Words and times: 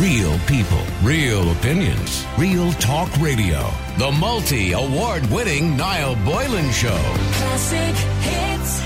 Real 0.00 0.38
people, 0.40 0.82
real 1.02 1.52
opinions, 1.52 2.26
real 2.36 2.70
talk 2.72 3.10
radio. 3.16 3.66
The 3.96 4.12
multi 4.12 4.72
award 4.72 5.24
winning 5.30 5.74
Niall 5.74 6.16
Boylan 6.16 6.70
Show. 6.70 7.00
Classic 7.32 7.96
hits. 8.20 8.82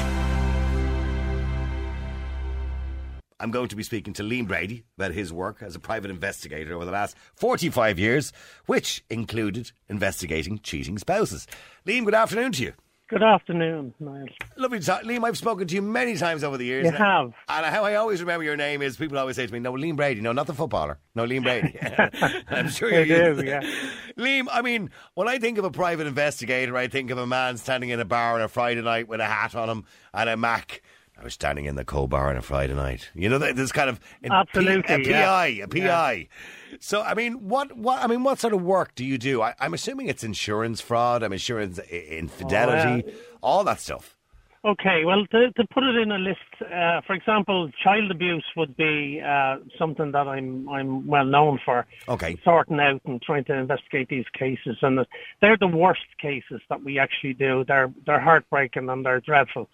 I'm 3.41 3.51
going 3.51 3.67
to 3.71 3.77
be 3.77 3.83
speaking 3.83 4.13
to 4.15 4.23
Liam 4.23 4.47
Brady 4.47 4.85
about 4.97 5.11
his 5.11 5.33
work 5.33 5.63
as 5.63 5.75
a 5.75 5.81
private 5.81 6.13
investigator 6.13 6.77
over 6.77 6.85
the 6.85 6.93
last 6.93 7.17
45 7.35 7.99
years, 7.99 8.33
which 8.67 9.03
included 9.11 9.73
investigating 9.89 10.61
cheating 10.61 10.97
spouses. 10.97 11.49
Liam, 11.89 12.05
good 12.05 12.15
afternoon 12.15 12.53
to 12.53 12.63
you. 12.63 12.73
Good 13.11 13.25
afternoon, 13.25 13.93
Niall. 13.99 14.29
Lovely 14.57 14.79
to 14.79 14.87
talk. 14.87 15.03
Liam, 15.03 15.25
I've 15.25 15.37
spoken 15.37 15.67
to 15.67 15.75
you 15.75 15.83
many 15.83 16.17
times 16.17 16.45
over 16.45 16.57
the 16.57 16.65
years. 16.65 16.85
You 16.85 16.93
have. 16.93 17.33
And 17.49 17.67
how 17.67 17.83
I 17.83 17.97
always 17.97 18.21
remember 18.21 18.45
your 18.45 18.57
name 18.57 18.83
is 18.83 18.97
people 18.97 19.19
always 19.19 19.35
say 19.35 19.49
to 19.49 19.53
me, 19.53 19.59
no, 19.59 19.73
Liam 19.73 19.97
Brady. 19.97 20.21
No, 20.21 20.31
not 20.31 20.47
the 20.47 20.55
footballer. 20.55 21.01
No, 21.17 21.25
Liam 21.25 21.43
Brady. 21.43 21.77
I'm 22.49 22.69
sure 22.69 22.89
you're 22.89 23.35
do, 23.35 23.45
yeah. 23.45 23.63
Liam, 24.17 24.47
I 24.49 24.63
mean, 24.63 24.91
when 25.15 25.27
I 25.27 25.41
think 25.41 25.59
of 25.59 25.65
a 25.65 25.73
private 25.73 26.07
investigator, 26.07 26.77
I 26.77 26.87
think 26.87 27.11
of 27.11 27.19
a 27.19 27.27
man 27.27 27.57
standing 27.57 27.91
in 27.91 27.99
a 27.99 28.05
bar 28.05 28.35
on 28.37 28.43
a 28.43 28.49
Friday 28.49 28.81
night 28.81 29.09
with 29.09 29.19
a 29.19 29.27
hat 29.27 29.57
on 29.57 29.69
him 29.69 29.85
and 30.15 30.31
a 30.31 30.37
Mac. 30.37 30.81
I 31.21 31.25
was 31.25 31.35
standing 31.35 31.67
in 31.67 31.75
the 31.75 31.85
co 31.85 32.07
bar 32.07 32.31
on 32.31 32.37
a 32.37 32.43
Friday 32.43 32.75
night. 32.75 33.11
You 33.15 33.29
know, 33.29 33.39
this 33.39 33.73
kind 33.73 33.91
of 33.91 34.01
Absolutely, 34.29 34.83
P- 34.83 35.11
a 35.11 35.13
yeah. 35.13 35.27
PI, 35.27 35.47
a 35.63 35.69
PI. 35.69 36.29
So, 36.79 37.03
I 37.03 37.13
mean, 37.13 37.47
what, 37.47 37.77
what, 37.77 38.03
I 38.03 38.07
mean, 38.07 38.23
what 38.23 38.39
sort 38.39 38.55
of 38.55 38.63
work 38.63 38.95
do 38.95 39.05
you 39.05 39.19
do? 39.19 39.43
I, 39.43 39.55
I'm 39.61 39.75
assuming 39.75 40.09
it's 40.09 40.25
insurance 40.25 40.81
fraud. 40.81 41.23
I'm 41.23 41.33
insurance 41.33 41.79
infidelity, 41.79 43.05
Oh, 43.07 43.13
all 43.43 43.65
that 43.65 43.81
stuff. 43.81 44.17
Okay, 44.65 45.05
well, 45.07 45.27
to, 45.27 45.51
to 45.53 45.67
put 45.73 45.85
it 45.85 45.97
in 45.97 46.11
a 46.13 46.19
list, 46.19 46.41
uh, 46.61 47.01
for 47.07 47.15
example, 47.15 47.71
child 47.83 48.11
abuse 48.11 48.45
would 48.57 48.77
be 48.77 49.23
uh, 49.27 49.57
something 49.79 50.13
that 50.13 50.29
I'm 50.29 50.69
I'm 50.69 51.07
well 51.07 51.25
known 51.25 51.59
for. 51.65 51.87
Okay. 52.09 52.39
Sorting 52.45 52.79
out 52.79 53.01
and 53.07 53.23
trying 53.23 53.45
to 53.45 53.55
investigate 53.55 54.11
these 54.11 54.27
cases, 54.39 54.77
and 54.83 55.07
they're 55.41 55.57
the 55.57 55.67
worst 55.67 56.05
cases 56.21 56.61
that 56.69 56.85
we 56.85 56.99
actually 56.99 57.33
do. 57.33 57.65
They're 57.67 57.91
they're 58.05 58.21
heartbreaking 58.21 58.91
and 58.91 59.05
they're 59.05 59.21
dreadful. 59.21 59.71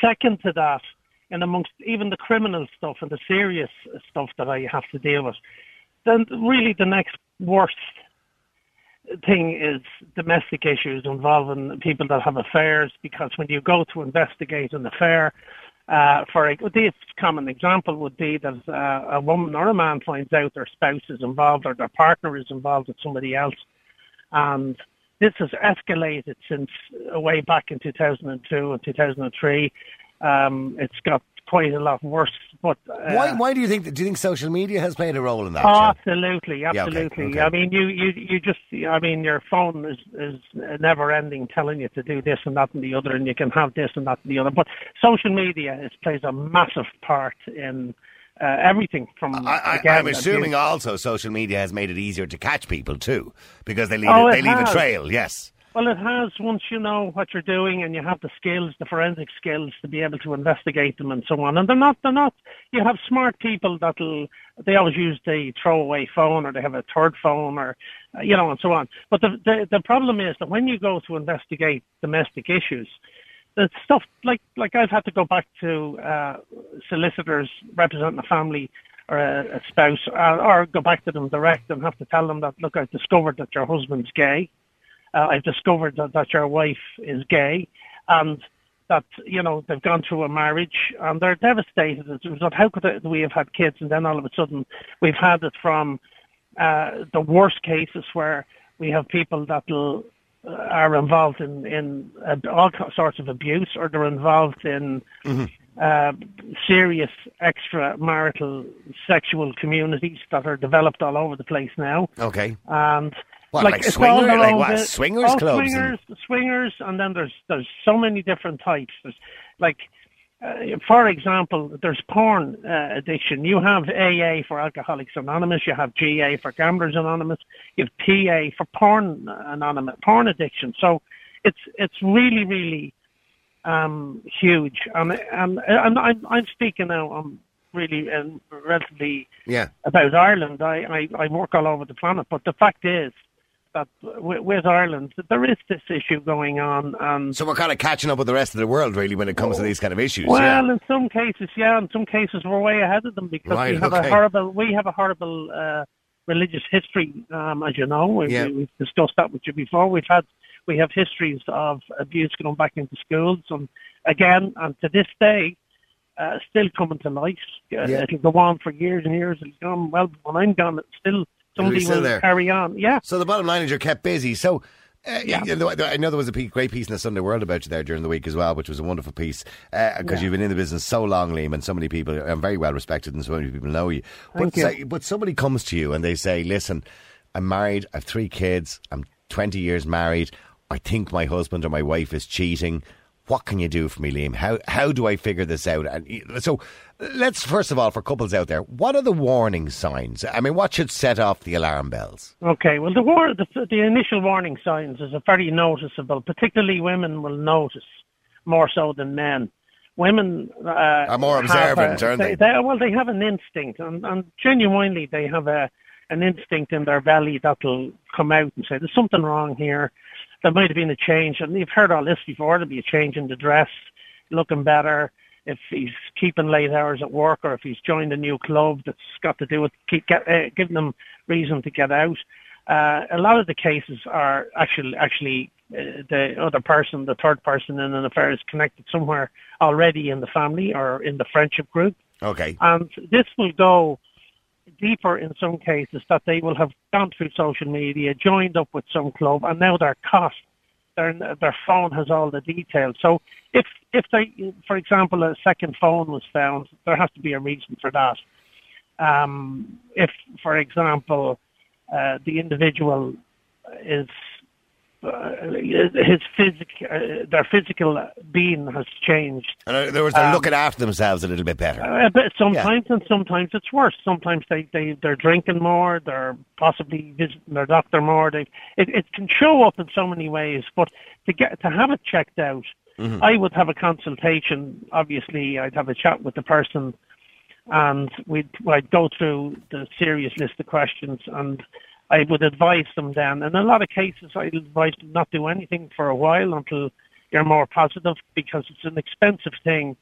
Second 0.00 0.40
to 0.42 0.52
that, 0.52 0.82
and 1.30 1.42
amongst 1.42 1.72
even 1.84 2.10
the 2.10 2.16
criminal 2.16 2.66
stuff 2.76 2.96
and 3.00 3.10
the 3.10 3.18
serious 3.26 3.70
stuff 4.08 4.30
that 4.38 4.48
I 4.48 4.68
have 4.70 4.84
to 4.92 4.98
deal 4.98 5.24
with, 5.24 5.36
then 6.04 6.26
really 6.30 6.74
the 6.78 6.84
next 6.84 7.16
worst 7.40 7.76
thing 9.26 9.60
is 9.60 9.80
domestic 10.16 10.64
issues 10.64 11.02
involving 11.04 11.78
people 11.80 12.06
that 12.08 12.22
have 12.22 12.36
affairs 12.36 12.92
because 13.02 13.30
when 13.36 13.48
you 13.50 13.60
go 13.60 13.84
to 13.92 14.02
investigate 14.02 14.72
an 14.72 14.86
affair, 14.86 15.32
uh, 15.88 16.24
for 16.32 16.48
a 16.48 16.56
this 16.72 16.94
common 17.18 17.46
example 17.48 17.96
would 17.96 18.16
be 18.16 18.38
that 18.38 18.54
uh, 18.68 19.16
a 19.16 19.20
woman 19.20 19.54
or 19.54 19.68
a 19.68 19.74
man 19.74 20.00
finds 20.00 20.32
out 20.32 20.54
their 20.54 20.66
spouse 20.66 21.02
is 21.10 21.22
involved 21.22 21.66
or 21.66 21.74
their 21.74 21.88
partner 21.88 22.36
is 22.38 22.46
involved 22.48 22.88
with 22.88 22.96
somebody 23.02 23.34
else, 23.34 23.54
and 24.32 24.76
this 25.20 25.32
has 25.38 25.50
escalated 25.50 26.34
since 26.48 26.70
uh, 27.14 27.20
way 27.20 27.40
back 27.40 27.64
in 27.70 27.78
2002 27.78 28.72
and 28.72 28.82
2003. 28.82 29.72
Um, 30.20 30.76
it's 30.78 30.94
got 31.04 31.22
quite 31.46 31.74
a 31.74 31.80
lot 31.80 32.02
worse, 32.02 32.32
but 32.62 32.78
uh, 32.90 33.12
why, 33.12 33.32
why 33.34 33.52
do 33.52 33.60
you 33.60 33.68
think, 33.68 33.84
do 33.92 34.02
you 34.02 34.06
think 34.06 34.16
social 34.16 34.50
media 34.50 34.80
has 34.80 34.94
played 34.94 35.14
a 35.14 35.20
role 35.20 35.46
in 35.46 35.52
that? 35.52 35.64
Oh, 35.64 35.68
Joe? 35.68 35.92
absolutely, 35.98 36.66
okay, 36.66 36.78
absolutely. 36.78 37.24
okay. 37.26 37.40
I 37.40 37.50
mean, 37.50 37.70
you, 37.70 37.86
you, 37.88 38.12
you 38.16 38.40
just, 38.40 38.60
I 38.88 38.98
mean, 38.98 39.22
your 39.22 39.42
phone 39.50 39.84
is, 39.84 39.98
is 40.18 40.40
never 40.80 41.12
ending 41.12 41.46
telling 41.48 41.80
you 41.80 41.88
to 41.90 42.02
do 42.02 42.22
this 42.22 42.38
and 42.46 42.56
that 42.56 42.72
and 42.72 42.82
the 42.82 42.94
other, 42.94 43.14
and 43.14 43.26
you 43.26 43.34
can 43.34 43.50
have 43.50 43.74
this 43.74 43.90
and 43.94 44.06
that 44.06 44.18
and 44.22 44.32
the 44.32 44.38
other. 44.38 44.50
But 44.50 44.66
social 45.04 45.34
media 45.34 45.78
is, 45.82 45.90
plays 46.02 46.20
a 46.24 46.32
massive 46.32 46.86
part 47.02 47.36
in 47.46 47.94
uh, 48.40 48.56
everything 48.60 49.06
from. 49.18 49.34
I, 49.46 49.80
I, 49.84 49.88
I'm 49.88 50.06
assuming 50.06 50.54
also 50.54 50.96
social 50.96 51.30
media 51.30 51.58
has 51.58 51.72
made 51.72 51.90
it 51.90 51.98
easier 51.98 52.26
to 52.26 52.38
catch 52.38 52.68
people 52.68 52.98
too, 52.98 53.32
because 53.64 53.88
they 53.88 53.98
leave 53.98 54.10
Oh, 54.10 54.28
a, 54.28 54.32
they 54.32 54.42
leave 54.42 54.58
a 54.58 54.70
trail. 54.70 55.10
Yes. 55.10 55.52
Well, 55.74 55.88
it 55.88 55.98
has 55.98 56.30
once 56.38 56.62
you 56.70 56.78
know 56.78 57.10
what 57.14 57.34
you're 57.34 57.42
doing 57.42 57.82
and 57.82 57.96
you 57.96 58.02
have 58.02 58.20
the 58.20 58.30
skills, 58.36 58.74
the 58.78 58.84
forensic 58.86 59.26
skills 59.36 59.72
to 59.82 59.88
be 59.88 60.02
able 60.02 60.18
to 60.20 60.32
investigate 60.32 60.98
them 60.98 61.10
and 61.10 61.24
so 61.26 61.40
on. 61.42 61.58
And 61.58 61.68
they're 61.68 61.74
not, 61.74 61.96
they're 62.00 62.12
not. 62.12 62.32
You 62.70 62.84
have 62.84 62.96
smart 63.08 63.38
people 63.40 63.78
that'll. 63.80 64.28
They 64.64 64.76
always 64.76 64.96
use 64.96 65.20
the 65.26 65.52
throwaway 65.60 66.08
phone 66.14 66.46
or 66.46 66.52
they 66.52 66.62
have 66.62 66.74
a 66.74 66.84
third 66.94 67.16
phone 67.20 67.58
or, 67.58 67.76
uh, 68.16 68.22
you 68.22 68.36
know, 68.36 68.52
and 68.52 68.60
so 68.60 68.72
on. 68.72 68.88
But 69.10 69.20
the 69.20 69.30
the 69.44 69.66
the 69.68 69.80
problem 69.80 70.20
is 70.20 70.36
that 70.38 70.48
when 70.48 70.68
you 70.68 70.78
go 70.78 71.00
to 71.08 71.16
investigate 71.16 71.82
domestic 72.02 72.48
issues, 72.48 72.88
the 73.56 73.68
stuff 73.84 74.02
like 74.24 74.40
like 74.56 74.74
I've 74.74 74.90
had 74.90 75.04
to 75.04 75.12
go 75.12 75.24
back 75.24 75.46
to 75.60 75.98
uh, 76.00 76.36
solicitors 76.88 77.50
representing 77.74 78.18
a 78.18 78.22
family 78.24 78.70
or 79.08 79.18
a, 79.18 79.56
a 79.56 79.60
spouse, 79.68 79.98
uh, 80.08 80.38
or 80.40 80.66
go 80.66 80.80
back 80.80 81.04
to 81.04 81.12
them 81.12 81.28
direct 81.28 81.70
and 81.70 81.82
have 81.82 81.96
to 81.98 82.06
tell 82.06 82.26
them 82.26 82.40
that 82.40 82.54
look, 82.60 82.76
I've 82.76 82.90
discovered 82.90 83.36
that 83.36 83.54
your 83.54 83.66
husband's 83.66 84.10
gay 84.12 84.50
uh, 85.14 85.28
I've 85.30 85.44
discovered 85.44 85.96
that, 85.96 86.12
that 86.12 86.32
your 86.32 86.46
wife 86.48 86.76
is 86.98 87.24
gay 87.28 87.68
and 88.08 88.42
that, 88.88 89.04
you 89.24 89.42
know, 89.42 89.64
they've 89.66 89.80
gone 89.80 90.02
through 90.06 90.24
a 90.24 90.28
marriage 90.28 90.92
and 91.00 91.20
they're 91.20 91.36
devastated 91.36 92.10
as 92.10 92.20
a 92.24 92.30
result. 92.30 92.52
How 92.52 92.68
could 92.68 93.04
we 93.04 93.20
have 93.20 93.32
had 93.32 93.52
kids 93.52 93.76
and 93.80 93.90
then 93.90 94.04
all 94.04 94.18
of 94.18 94.24
a 94.24 94.30
sudden 94.36 94.66
we've 95.00 95.14
had 95.14 95.42
it 95.42 95.54
from 95.62 96.00
uh, 96.58 97.04
the 97.12 97.20
worst 97.20 97.62
cases 97.62 98.04
where 98.12 98.44
we 98.78 98.90
have 98.90 99.08
people 99.08 99.46
that 99.46 99.64
will 99.68 100.00
uh, 100.00 100.02
are 100.46 100.94
involved 100.96 101.40
in, 101.40 101.66
in 101.66 102.10
uh, 102.26 102.36
all 102.50 102.70
sorts 102.94 103.18
of 103.18 103.28
abuse 103.28 103.70
or 103.76 103.88
they're 103.88 104.04
involved 104.04 104.64
in 104.64 105.02
uh, 105.80 106.12
serious 106.66 107.10
extramarital 107.42 108.66
sexual 109.06 109.52
communities 109.54 110.18
that 110.30 110.46
are 110.46 110.56
developed 110.56 111.02
all 111.02 111.16
over 111.16 111.36
the 111.36 111.44
place 111.44 111.70
now. 111.78 112.08
Okay. 112.18 112.56
And 112.68 113.14
What, 113.50 113.64
like 113.64 113.76
it's 113.76 113.94
swinger- 113.94 114.36
like 114.38 114.54
what, 114.54 114.78
swingers 114.80 115.34
clubs 115.36 115.60
and- 115.60 115.70
Swingers, 115.70 115.98
swingers, 116.26 116.74
and 116.80 116.98
then 117.00 117.12
there's 117.12 117.32
there's 117.48 117.68
so 117.84 117.96
many 117.98 118.22
different 118.22 118.60
types. 118.64 118.92
There's 119.02 119.14
like, 119.58 119.78
uh, 120.44 120.76
for 120.86 121.08
example, 121.08 121.60
there's 121.80 122.02
porn 122.10 122.56
uh, 122.66 122.90
addiction. 122.94 123.44
You 123.44 123.60
have 123.60 123.84
AA 123.88 124.42
for 124.46 124.60
Alcoholics 124.60 125.12
Anonymous. 125.16 125.66
You 125.66 125.74
have 125.74 125.94
GA 125.94 126.36
for 126.36 126.52
Gamblers 126.52 126.96
Anonymous. 126.96 127.38
You 127.76 127.84
have 127.84 127.92
PA 127.98 128.54
for 128.56 128.66
Porn 128.78 129.28
Anonymous, 129.28 129.96
porn 130.04 130.28
addiction. 130.28 130.74
So 130.78 131.00
it's 131.44 131.58
it's 131.76 131.94
really 132.02 132.44
really 132.44 132.92
um, 133.64 134.22
huge. 134.40 134.78
And 134.94 135.12
and 135.12 135.60
I'm 135.60 135.96
I'm, 135.98 136.26
I'm 136.28 136.46
speaking 136.52 136.88
now. 136.88 137.10
I'm 137.12 137.40
really 137.72 138.10
um, 138.12 138.40
relatively 138.50 139.28
Yeah. 139.46 139.68
about 139.84 140.14
Ireland. 140.14 140.62
I, 140.62 140.76
I, 140.84 141.24
I 141.24 141.26
work 141.28 141.54
all 141.54 141.66
over 141.66 141.84
the 141.84 141.94
planet, 141.94 142.26
but 142.30 142.44
the 142.44 142.52
fact 142.52 142.84
is 142.84 143.12
that 143.74 143.88
with, 144.02 144.40
with 144.40 144.66
Ireland, 144.66 145.12
there 145.28 145.44
is 145.44 145.56
this 145.68 145.82
issue 145.90 146.20
going 146.20 146.60
on. 146.60 146.94
And 147.00 147.34
So 147.36 147.44
we're 147.44 147.54
kind 147.54 147.72
of 147.72 147.78
catching 147.78 148.10
up 148.10 148.18
with 148.18 148.26
the 148.26 148.34
rest 148.34 148.54
of 148.54 148.60
the 148.60 148.66
world, 148.66 148.96
really, 148.96 149.14
when 149.16 149.28
it 149.28 149.36
comes 149.36 149.56
to 149.56 149.62
these 149.62 149.80
kind 149.80 149.92
of 149.92 149.98
issues. 149.98 150.26
well, 150.26 150.40
yeah. 150.40 150.60
in 150.72 150.80
some 150.88 151.08
cases, 151.08 151.48
yeah, 151.56 151.76
in 151.78 151.88
some 151.92 152.06
cases 152.06 152.42
we're 152.44 152.60
way 152.60 152.80
ahead 152.80 153.04
of 153.04 153.14
them 153.14 153.28
because 153.28 153.52
Right, 153.52 153.74
we 153.74 153.80
have 153.80 153.92
okay. 153.92 154.06
a 154.08 154.10
horrible 154.10 154.50
we 154.50 154.72
have 154.72 154.86
a 154.86 154.92
horrible 154.92 155.50
uh, 155.54 155.84
religious 156.26 156.62
history, 156.70 157.12
um, 157.32 157.62
as 157.62 157.76
you 157.76 157.86
know. 157.86 158.06
We, 158.06 158.32
Yeah. 158.32 158.46
we, 158.46 158.52
we've 158.52 158.76
discussed 158.78 159.14
that 159.16 159.30
with 159.32 159.42
you 159.46 159.52
before. 159.52 159.88
We've 159.88 160.04
had 160.08 160.24
we 160.66 160.78
have 160.78 160.90
histories 160.94 161.40
of 161.48 161.80
abuse 161.98 162.32
going 162.42 162.54
back 162.54 162.72
into 162.76 162.96
schools, 163.04 163.40
and 163.50 163.68
again, 164.06 164.52
and 164.56 164.74
to 164.80 164.88
this 164.88 165.06
day. 165.20 165.56
Uh, 166.16 166.38
still 166.48 166.68
coming 166.78 166.96
to 167.00 167.10
light. 167.10 167.36
Uh, 167.72 167.88
Yeah. 167.88 168.04
It'll 168.04 168.18
go 168.30 168.38
on 168.38 168.58
for 168.62 168.70
years 168.70 169.04
and 169.04 169.16
years. 169.16 169.36
It'll 169.42 169.52
go 169.60 169.72
on. 169.72 169.90
Well, 169.90 170.12
when 170.22 170.36
I'm 170.36 170.52
gone, 170.52 170.78
it's 170.78 170.86
still 170.96 171.24
somebody 171.56 171.86
will 171.86 172.00
there. 172.02 172.20
carry 172.20 172.50
on. 172.50 172.78
Yeah. 172.78 173.00
So 173.02 173.18
the 173.18 173.26
bottom 173.26 173.46
line 173.46 173.62
is 173.62 173.70
you're 173.70 173.78
kept 173.78 174.02
busy. 174.02 174.34
So. 174.34 174.62
Uh, 175.06 175.20
Yeah. 175.22 175.42
I 175.46 175.98
know 175.98 176.08
there 176.08 176.16
was 176.16 176.28
a 176.28 176.32
great 176.32 176.70
piece 176.72 176.86
in 176.88 176.92
the 176.94 176.98
Sunday 176.98 177.20
World 177.20 177.42
about 177.42 177.66
you 177.66 177.68
there 177.68 177.84
during 177.84 178.02
the 178.02 178.08
week 178.08 178.26
as 178.26 178.34
well, 178.34 178.54
which 178.54 178.70
was 178.70 178.78
a 178.78 178.82
wonderful 178.82 179.12
piece 179.12 179.44
because 179.98 180.22
you've 180.22 180.32
been 180.32 180.40
in 180.40 180.48
the 180.48 180.54
business 180.56 180.82
so 180.82 181.04
long, 181.04 181.30
Liam, 181.32 181.52
and 181.52 181.62
so 181.62 181.74
many 181.74 181.90
people 181.90 182.14
are 182.18 182.36
very 182.36 182.56
well 182.56 182.72
respected, 182.72 183.12
and 183.12 183.22
so 183.22 183.32
many 183.32 183.50
people 183.50 183.68
know 183.68 183.90
you. 183.90 184.00
Thank 184.34 184.54
but, 184.54 184.56
you. 184.56 184.62
say- 184.62 184.82
but 184.84 185.02
somebody 185.04 185.34
comes 185.34 185.62
to 185.64 185.76
you 185.76 185.92
and 185.92 186.02
they 186.02 186.14
say, 186.14 186.42
"Listen, 186.42 186.84
I'm 187.34 187.46
married. 187.46 187.84
I 187.92 187.98
have 187.98 188.04
three 188.04 188.30
kids. 188.30 188.80
I'm 188.90 189.04
20 189.28 189.58
years 189.58 189.84
married. 189.84 190.30
I 190.70 190.78
think 190.78 191.12
my 191.12 191.26
husband 191.26 191.66
or 191.66 191.68
my 191.68 191.82
wife 191.82 192.14
is 192.14 192.24
cheating. 192.24 192.82
What 193.26 193.46
can 193.46 193.58
you 193.58 193.68
do 193.68 193.88
for 193.88 194.02
me, 194.02 194.10
Liam? 194.10 194.34
How 194.34 194.58
how 194.68 194.92
do 194.92 195.06
I 195.06 195.16
figure 195.16 195.44
this 195.44 195.66
out?" 195.66 195.86
And 195.86 196.42
so, 196.42 196.60
let's 196.98 197.44
first 197.44 197.70
of 197.70 197.78
all, 197.78 197.90
for 197.90 198.02
couples 198.02 198.34
out 198.34 198.48
there, 198.48 198.60
what 198.60 198.94
are 198.94 199.02
the 199.02 199.12
warning 199.12 199.70
signs? 199.70 200.24
I 200.30 200.40
mean, 200.40 200.54
what 200.54 200.74
should 200.74 200.90
set 200.90 201.18
off 201.18 201.40
the 201.40 201.54
alarm 201.54 201.88
bells? 201.88 202.36
Okay. 202.42 202.78
Well, 202.78 202.92
the 202.92 203.02
war, 203.02 203.34
the, 203.34 203.46
the 203.70 203.80
initial 203.80 204.20
warning 204.20 204.58
signs 204.62 205.00
is 205.00 205.14
a 205.14 205.22
very 205.24 205.50
noticeable. 205.50 206.20
Particularly 206.20 206.80
women 206.80 207.22
will 207.22 207.36
notice 207.36 207.84
more 208.44 208.68
so 208.68 208.92
than 208.94 209.14
men. 209.14 209.50
Women 209.96 210.50
uh, 210.64 211.06
are 211.08 211.18
more 211.18 211.38
observant, 211.38 212.02
aren't 212.02 212.20
they? 212.20 212.36
Well, 212.38 212.78
they 212.78 212.90
have 212.90 213.08
an 213.08 213.22
instinct, 213.22 213.78
and, 213.78 214.04
and 214.04 214.24
genuinely, 214.42 215.06
they 215.10 215.26
have 215.28 215.46
a 215.46 215.70
an 216.10 216.22
instinct 216.22 216.72
in 216.72 216.84
their 216.84 217.00
belly 217.00 217.38
that'll 217.42 217.90
come 218.14 218.32
out 218.32 218.52
and 218.56 218.66
say, 218.68 218.76
"There's 218.78 218.94
something 218.94 219.22
wrong 219.22 219.54
here." 219.56 219.92
There 220.44 220.52
might 220.52 220.68
have 220.68 220.76
been 220.76 220.90
a 220.90 220.96
change, 220.96 221.40
and 221.40 221.58
you've 221.58 221.70
heard 221.70 221.90
all 221.90 222.04
this 222.04 222.18
before. 222.26 222.58
There'll 222.58 222.68
be 222.68 222.78
a 222.78 222.82
change 222.82 223.16
in 223.16 223.28
the 223.28 223.34
dress, 223.34 223.70
looking 224.30 224.62
better, 224.62 225.10
if 225.46 225.58
he's 225.70 225.90
keeping 226.20 226.48
late 226.48 226.70
hours 226.70 227.00
at 227.00 227.10
work 227.10 227.40
or 227.44 227.54
if 227.54 227.62
he's 227.62 227.80
joined 227.80 228.12
a 228.12 228.16
new 228.16 228.36
club 228.36 228.82
that's 228.84 228.98
got 229.22 229.38
to 229.38 229.46
do 229.46 229.62
with 229.62 229.72
keep 229.88 230.06
get, 230.06 230.28
uh, 230.28 230.50
giving 230.54 230.74
them 230.74 230.94
reason 231.28 231.62
to 231.62 231.70
get 231.70 231.90
out. 231.90 232.18
Uh, 232.66 233.06
a 233.10 233.18
lot 233.18 233.40
of 233.40 233.46
the 233.46 233.54
cases 233.54 233.98
are 234.06 234.48
actually 234.54 234.94
actually 234.96 235.50
uh, 235.72 236.02
the 236.10 236.34
other 236.38 236.60
person, 236.60 237.06
the 237.06 237.14
third 237.14 237.42
person 237.42 237.80
in 237.80 237.94
an 237.94 238.04
affair, 238.04 238.30
is 238.30 238.40
connected 238.46 238.84
somewhere 238.92 239.30
already 239.62 240.10
in 240.10 240.20
the 240.20 240.26
family 240.26 240.74
or 240.74 241.02
in 241.02 241.16
the 241.16 241.24
friendship 241.32 241.70
group. 241.70 241.96
Okay. 242.22 242.56
And 242.60 242.90
this 243.10 243.26
will 243.38 243.52
go 243.52 243.98
deeper 244.80 245.18
in 245.18 245.32
some 245.38 245.58
cases 245.58 246.02
that 246.08 246.22
they 246.26 246.40
will 246.40 246.54
have 246.54 246.70
gone 246.92 247.10
through 247.16 247.30
social 247.36 247.66
media, 247.66 248.14
joined 248.14 248.56
up 248.56 248.68
with 248.72 248.84
some 248.92 249.12
club, 249.12 249.44
and 249.44 249.58
now 249.58 249.76
they're 249.76 249.96
caught. 250.08 250.32
Their 250.96 251.12
their 251.40 251.56
phone 251.66 251.90
has 251.92 252.08
all 252.08 252.30
the 252.30 252.40
details. 252.40 252.96
So 253.02 253.20
if 253.52 253.66
if 253.92 254.04
they, 254.12 254.54
for 254.66 254.76
example, 254.76 255.22
a 255.24 255.34
second 255.42 255.76
phone 255.80 256.10
was 256.10 256.22
found, 256.32 256.68
there 256.86 256.96
has 256.96 257.10
to 257.12 257.20
be 257.20 257.32
a 257.32 257.40
reason 257.40 257.76
for 257.80 257.90
that. 257.90 258.16
Um, 258.98 259.78
if, 259.96 260.10
for 260.42 260.58
example, 260.58 261.38
uh, 261.92 262.18
the 262.24 262.38
individual 262.38 263.14
is 263.84 264.08
his 265.04 266.20
physic, 266.36 266.68
uh, 266.90 267.26
their 267.28 267.44
physical 267.44 268.08
being 268.30 268.66
has 268.68 268.86
changed. 269.02 269.54
In 269.66 269.74
other 269.74 270.02
words, 270.02 270.14
they're 270.14 270.26
Um, 270.26 270.32
looking 270.32 270.54
after 270.54 270.80
themselves 270.80 271.24
a 271.24 271.28
little 271.28 271.44
bit 271.44 271.56
better. 271.58 271.82
Uh, 271.82 272.08
but 272.10 272.32
sometimes, 272.38 272.86
and 272.88 273.04
sometimes 273.08 273.50
it's 273.52 273.72
worse. 273.72 273.94
Sometimes 274.04 274.44
they 274.48 274.68
they 274.72 274.96
they're 275.02 275.16
drinking 275.16 275.58
more. 275.60 276.00
They're 276.04 276.36
possibly 276.56 277.12
visiting 277.16 277.54
their 277.54 277.66
doctor 277.66 278.00
more. 278.00 278.30
They 278.30 278.46
it 278.76 278.88
it 278.88 279.12
can 279.12 279.28
show 279.28 279.62
up 279.62 279.78
in 279.78 279.88
so 279.94 280.06
many 280.06 280.28
ways. 280.28 280.64
But 280.74 280.88
to 281.26 281.32
get 281.32 281.60
to 281.60 281.70
have 281.70 281.90
it 281.90 282.00
checked 282.04 282.38
out, 282.38 282.64
I 282.98 283.36
would 283.36 283.52
have 283.52 283.68
a 283.68 283.74
consultation. 283.74 284.86
Obviously, 284.92 285.58
I'd 285.58 285.74
have 285.74 285.88
a 285.88 285.94
chat 285.94 286.22
with 286.22 286.34
the 286.36 286.42
person, 286.42 286.94
and 287.70 288.10
we'd 288.26 288.48
I'd 288.68 288.90
go 288.90 289.08
through 289.16 289.56
the 289.70 289.86
serious 289.98 290.32
list 290.38 290.54
of 290.58 290.66
questions 290.66 291.20
and. 291.26 291.62
I 292.10 292.24
would 292.28 292.42
advise 292.42 292.86
them 292.96 293.12
then. 293.14 293.42
In 293.42 293.54
a 293.56 293.62
lot 293.62 293.82
of 293.82 293.88
cases, 293.88 294.32
I'd 294.36 294.54
advise 294.54 294.92
them 295.00 295.12
not 295.12 295.28
do 295.30 295.46
anything 295.46 295.90
for 295.96 296.08
a 296.08 296.14
while 296.14 296.54
until 296.54 296.90
you're 297.30 297.44
more 297.44 297.66
positive 297.66 298.16
because 298.34 298.64
it's 298.68 298.84
an 298.84 298.98
expensive 298.98 299.54
thing. 299.64 299.96